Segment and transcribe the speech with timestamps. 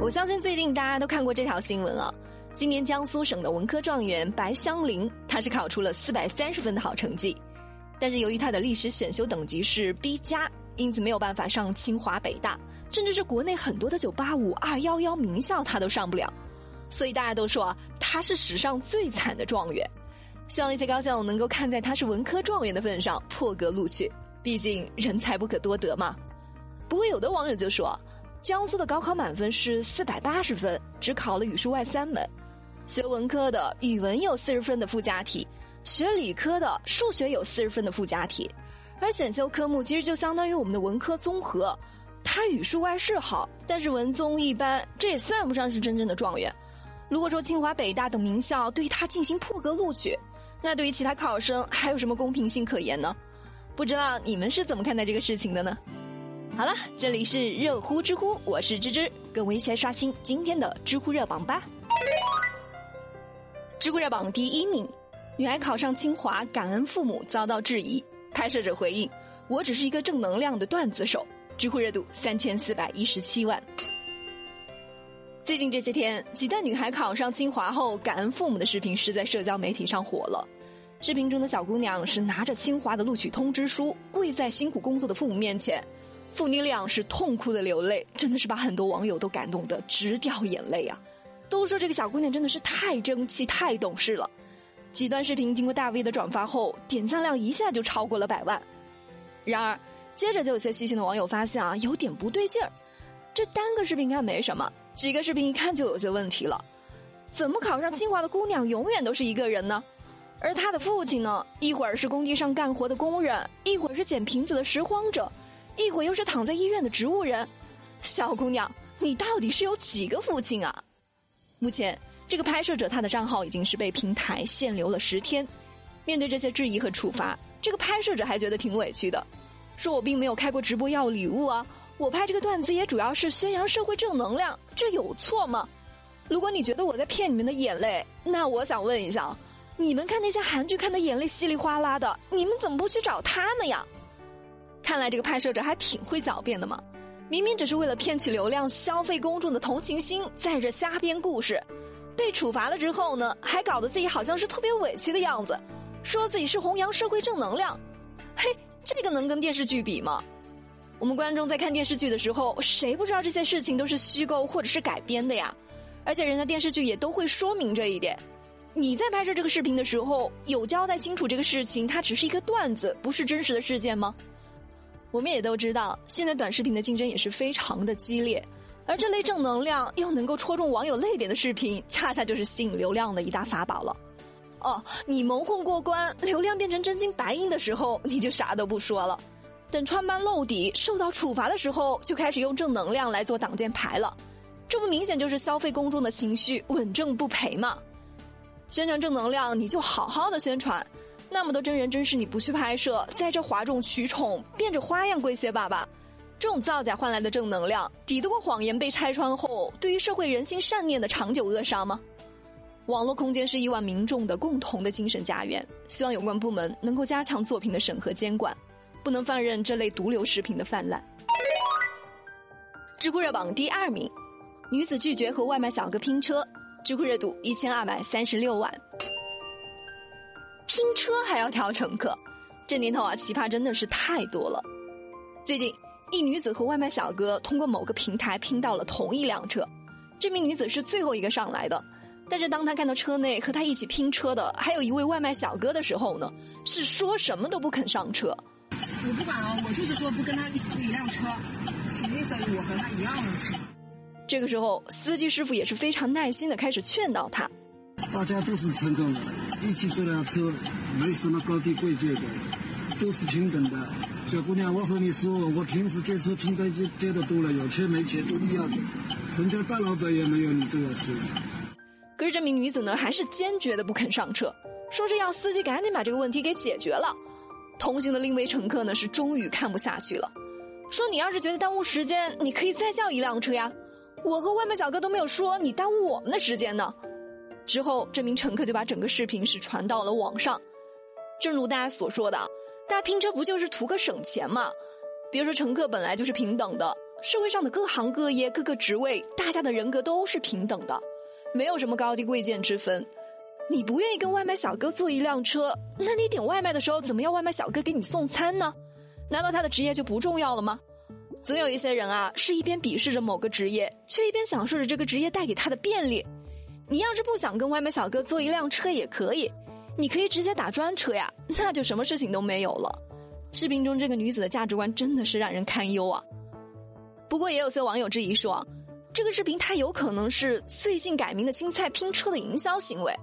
[0.00, 2.12] 我相信最近大家都看过这条新闻啊。
[2.52, 7.36] 今年江苏省的文科状元白香菱，她是考出了四百三十分的好成绩，
[7.98, 12.58] 但是由于她的历史选修等级是 B 加，因此没有办法上清华北大，
[12.92, 16.32] 甚至是国内很多的九八五、二幺幺名校她都上不了，
[16.88, 19.88] 所以大家都说啊，她是史上最惨的状元。
[20.46, 24.10] 希望一些高校能够看在她是文科状元的份上破格录取，
[24.42, 26.14] 毕竟人才不可多得嘛。
[26.88, 27.98] 不过有的网友就说，
[28.44, 32.22] 江苏的高考满分是四百八十分，只考了语数外三门。
[32.86, 35.48] 学文科的语文有四十分的附加题，
[35.82, 38.48] 学理科的数学有四十分的附加题，
[39.00, 41.74] 而选修科目其实就相当于我们的文科综合。
[42.22, 46.54] 他语数外是好，但是文综一般，这也算不上是真正的状元。
[47.08, 50.14] 如果说清华、北大等名校对他进行破格录取，
[50.60, 53.16] 那对于其他考生还有什么公平性可言呢？
[53.74, 55.78] 不知道你们是怎么看待这个事情的呢？
[56.56, 61.64] 好了，这里是热乎知乎，我是芝芝，跟我一起来刷新今天的知乎热榜吧。
[63.80, 64.88] 知乎热榜第一名，
[65.36, 68.02] 女孩考上清华，感恩父母遭到质疑。
[68.32, 69.10] 拍摄者回应
[69.48, 71.26] ：“我只是一个正能量的段子手。”
[71.58, 73.60] 知乎热度三千四百一十七万。
[75.44, 80.46] 最近这些天，几段女孩考上清华后感恩父母的视频是在社交媒体上火了。
[81.00, 85.82] 视频中的小姑娘是拿着清华的录取通知书，跪在辛苦工作的父母面前，
[86.34, 91.00] 父女俩是痛哭的流泪，真的是把很多网友都感动得直掉眼泪啊。
[91.48, 94.28] 都说这个小姑娘真的是太争气、太懂事了。
[94.92, 98.60] 几段视频经过大 V 的转发后，点赞量一下就超过了百万。
[99.44, 99.78] 然而，
[100.14, 102.70] 接着就有些细心的网友发现啊，有点不对劲儿。
[103.32, 106.64] 这单个视频看没什么，几个视频一看就有些问题了。
[107.30, 109.82] 怎么考上清华的姑娘永远都是一个人呢？
[110.40, 115.30] 而她的父亲呢，一会儿是工地上干活的工人，一会儿是捡瓶子的拾荒者，
[115.76, 117.46] 一会又是躺在医院的植物人。
[118.00, 120.84] 小姑娘，你到底是有几个父亲啊？
[121.58, 125.46] 目前，这个拍摄者他的账号已经是被平台限流了十天。
[126.04, 129.26] 面对这些质疑和处罚，这个拍摄者还觉得挺委屈的，
[129.76, 135.66] 说我并没有开过直播要礼物啊，我拍这个段子也主要是宣扬社会正能量，这有错吗？
[136.28, 139.34] 如果你觉得我在骗你们的眼泪，那我想问一下，
[139.78, 143.82] 你们看那些韩剧看的眼泪稀里哗啦的，你们怎么不去找他们呀？
[144.84, 146.80] 看来这个拍摄者还挺会狡辩的嘛。
[147.30, 151.60] 明明只是为了骗取流量、消费公众的同情心，在这瞎编故事，
[152.14, 155.58] 被处罚了之后呢，还搞得自己好像是特别委屈的样子，
[156.02, 157.80] 说自己是弘扬社会正能量。
[158.36, 160.22] 嘿，这个能跟电视剧比吗？
[160.98, 165.52] 我们观众在看电视剧的时候，谁不知道这些事情都是虚构或者是改编的呀？
[166.04, 168.16] 而且人家电视剧也都会说明这一点。
[168.74, 174.14] 你在拍摄这个视频的时候，有交代清楚这个事情，它只是一个段子，不是真实的事件吗？
[175.14, 178.44] 我们也都知道，现在短视频的竞争也是非常的激烈，
[178.84, 183.96] 而这类正能量又能够戳中网友泪点的视频，恰恰就是吸引流量的一大法宝了。
[184.58, 189.16] 哦，你蒙混过关，流量变成真金白银的时候，你就啥都不说了；
[189.70, 194.16] 等穿帮露底，受到处罚的时候，就开始用正能量来做挡箭牌了。
[194.68, 197.78] 这不明显就是消费公众的情绪，稳挣不赔吗？
[198.68, 200.84] 宣传正能量，你就好好的宣传。
[201.34, 205.86] 那么多真人真事你不去拍摄，在这哗众取宠、变着花样跪谢爸爸，
[206.38, 211.98] 这种造假换来的正能量，抵得过谎言被拆穿后对于社会人心善念的长久扼杀吗？
[212.86, 218.56] 网络空间是亿万民众的共同的精神家园，希望有关部门能够加强作品的审核监管，
[219.02, 221.04] 不能放任这类毒瘤视频的泛滥。
[222.96, 224.08] 知乎热榜第二名，
[224.70, 226.46] 女子拒绝和外卖小哥拼车，
[226.84, 228.72] 知乎热度一千二百三十六万。
[230.84, 232.14] 拼车还要挑乘客，
[232.66, 234.62] 这年头啊，奇葩真的是太多了。
[235.42, 235.72] 最近，
[236.12, 239.66] 一女子和外卖小哥通过某个平台拼到了同一辆车，
[240.18, 241.82] 这名女子是最后一个上来的。
[242.28, 246.30] 但是当她看到车内和她一起拼车的还有一位外卖小哥的时候呢，
[246.66, 248.36] 是说什么都不肯上车。
[248.70, 251.24] 我不管啊，我就是说不跟他一起坐一辆车，
[251.88, 252.34] 什么意思？
[252.34, 253.56] 我和他一样的车。
[254.28, 257.50] 这个时候，司机师傅也是非常耐心的开始劝导他。
[258.12, 259.04] 大家都是乘客，
[259.60, 260.52] 一起坐辆车，
[260.98, 262.20] 没什么高低贵贱的，
[263.00, 263.88] 都是平等的。
[264.26, 268.76] 小姑娘，我和你说，我平时接车拼单接接的多了，有钱没钱都一样的，
[269.36, 271.12] 人家大老板也没有你这样车。
[272.16, 274.54] 可是这名女子呢，还是坚决的不肯上车，
[274.90, 277.14] 说是要司机赶紧把这个问题给解决了。
[277.78, 280.30] 同行的另一位乘客呢，是终于看不下去了，
[280.90, 283.70] 说你要是觉得耽误时间，你可以再叫一辆车呀。
[284.24, 286.94] 我和外卖小哥都没有说你耽误我们的时间呢。
[287.66, 290.60] 之后，这名乘客就把整个视频是传到了网上。
[291.40, 292.38] 正如大家所说的，
[292.88, 294.70] 大家拼车不就是图个省钱吗？
[295.32, 301.00] 别说乘客本来就是平等的，社会上的各行各业、各个职位，大家的人格都是平等的，
[301.52, 303.04] 没有什么高低贵贱之分。
[303.68, 308.72] 你不愿意跟外卖小哥坐一辆车，那你点外卖的时候怎么要外卖小哥给你送餐呢？
[309.30, 310.78] 难道他的职业就不重要了吗？
[311.42, 316.24] 总有一些人啊，是一边鄙视着某个职业，却一边享受着这个职业带给他的便利。
[316.88, 319.50] 你要是不想跟外卖小哥坐一辆车也可以，
[319.96, 322.98] 你可以直接打专车呀， 那就什么事情都没有了。
[323.52, 326.22] 视频中这个女子的价值观真的是让人堪忧啊。
[327.28, 328.66] 不过也有些网友质疑说，
[329.12, 333.14] 这个视频它有可能是最近改名的青菜拼车的营销行为。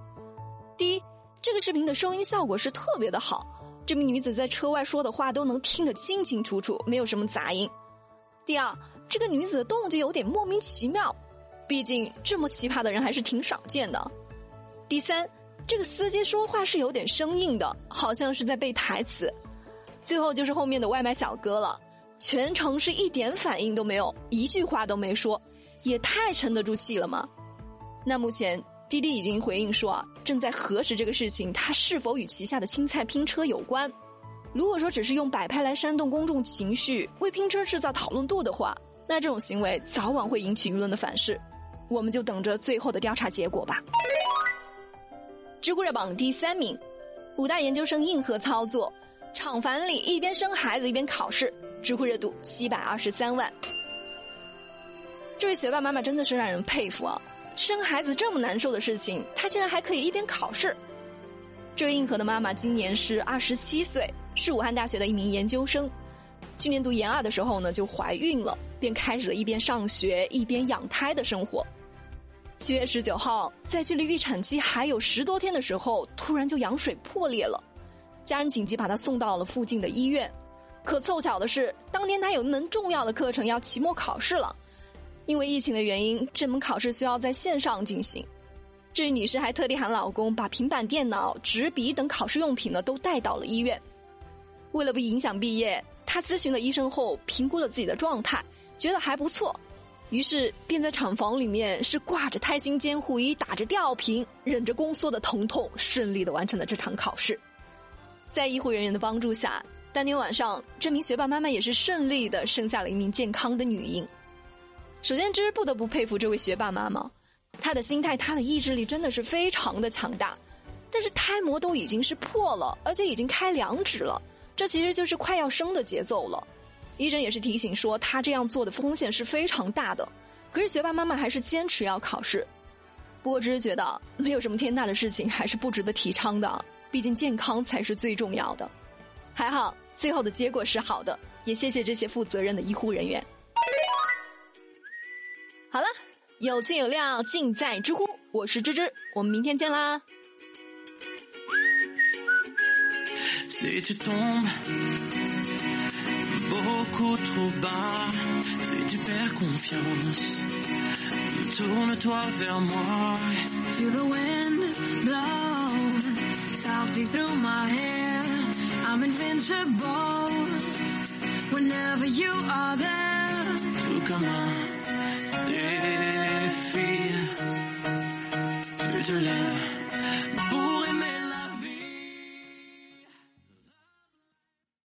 [0.76, 1.02] 第一，
[1.40, 3.46] 这个视频的收音效果是特别的好，
[3.86, 7.68] 这名女子在车外说的话都能听得清清楚楚，没有什么杂音。
[8.44, 8.76] 第二，
[9.08, 11.14] 这个女子的动机有点莫名其妙，
[11.66, 14.10] 毕竟这么奇葩的人还是挺少见的。
[14.88, 15.28] 第三，
[15.66, 19.32] 这个司机说话是有点生硬的，好像是在背台词。
[20.02, 21.80] 最后就是后面的外卖小哥了，
[22.18, 25.40] 全程是一点反应都没有，一句话都没说，
[25.82, 27.28] 也太沉得住气了吗？
[28.04, 28.62] 那目前。
[28.88, 33.90] 滴滴已经回应说啊，正在核实这个事情，它是否与旗下的青菜拼车有关。
[34.52, 38.76] 如果说只是用摆拍来煽动公众情绪，为拼车制造讨论度的话，
[39.08, 41.40] 那这种行为早晚会引起舆论的反噬。
[41.88, 43.82] 我们就等着最后的调查结果吧。
[45.60, 46.78] 知乎热榜第三名，
[47.36, 48.92] 五大研究生硬核操作，
[49.32, 51.52] 厂房里一边生孩子一边考试，
[51.82, 53.52] 知乎热度七百二十三万。
[55.38, 57.20] 这位学霸妈妈真的是让人佩服啊！
[57.54, 60.74] 生孩子这么难受的事情，她竟然还可以一边考试。
[61.76, 65.90] 这位硬核的妈妈今年是二十七岁，是武汉大学的一名研究生。
[66.62, 71.66] 去年读研二的时候呢，就怀孕了，便开始了一边上学一边养胎的生活。
[72.56, 77.60] 七月十九号，在距离预产期还有十多天的时候，突然就羊水破裂了，
[78.24, 80.32] 家人紧急把她送到了附近的医院。
[80.84, 84.54] 可凑巧的是，当天她有一门重要的课程要期末考试了。
[85.26, 88.24] 因为疫情的原因，这门考试需要在线上进行。
[88.92, 93.76] 这位女士还特地喊老公把平板电脑、纸笔等考试用品呢都带到了医院。
[94.70, 98.44] 为了不影响毕业，他咨询了医生后评估了自己的状态，
[98.76, 99.58] 觉得还不错，
[100.10, 107.40] 于是便在厂房里面是挂着胎心监护仪、打着吊瓶、忍着宫缩的疼痛，顺利的完成了这场考试。
[108.30, 114.06] 在医护人员的帮助下，当天晚上，这名学霸妈妈也是顺利的生下了一名健康的女婴。
[115.00, 117.10] 首先，之不得不佩服这位学霸妈妈，
[117.58, 120.36] 她的心态、她的意志力真的是非常的强大。
[120.90, 124.20] 但是胎膜都已经是破了，而且已经开两指了，
[124.54, 126.46] 这其实就是快要生的节奏了。
[126.98, 130.06] 医生也是提醒说，他这样做的风险是非常大的。
[130.52, 132.46] 可是学霸妈妈还是坚持要考试。
[133.22, 136.64] 不过，只是觉得没有什么天大的事情，还是不值得提倡的。
[136.90, 138.70] 毕竟健康才是最重要的。
[139.32, 143.24] 还好，最后的结果是好的，也谢谢这些负责任的医护人员。
[145.70, 145.86] 好了，
[146.40, 150.02] 有趣有料尽在知乎，我是芝芝，我们明天见啦。
[153.62, 154.48] Si tu tombes
[156.50, 158.08] beaucoup trop bas,
[158.64, 160.40] si tu perds confiance,
[161.56, 163.18] tourne-toi vers moi.
[163.76, 164.62] Feel the wind
[165.04, 166.00] blow
[166.56, 168.22] softly through my hair.
[168.88, 170.28] I'm invincible
[171.52, 173.56] whenever you are there.
[173.80, 174.50] Tout comme un
[175.46, 177.12] défi.
[178.90, 179.71] Tu te lèves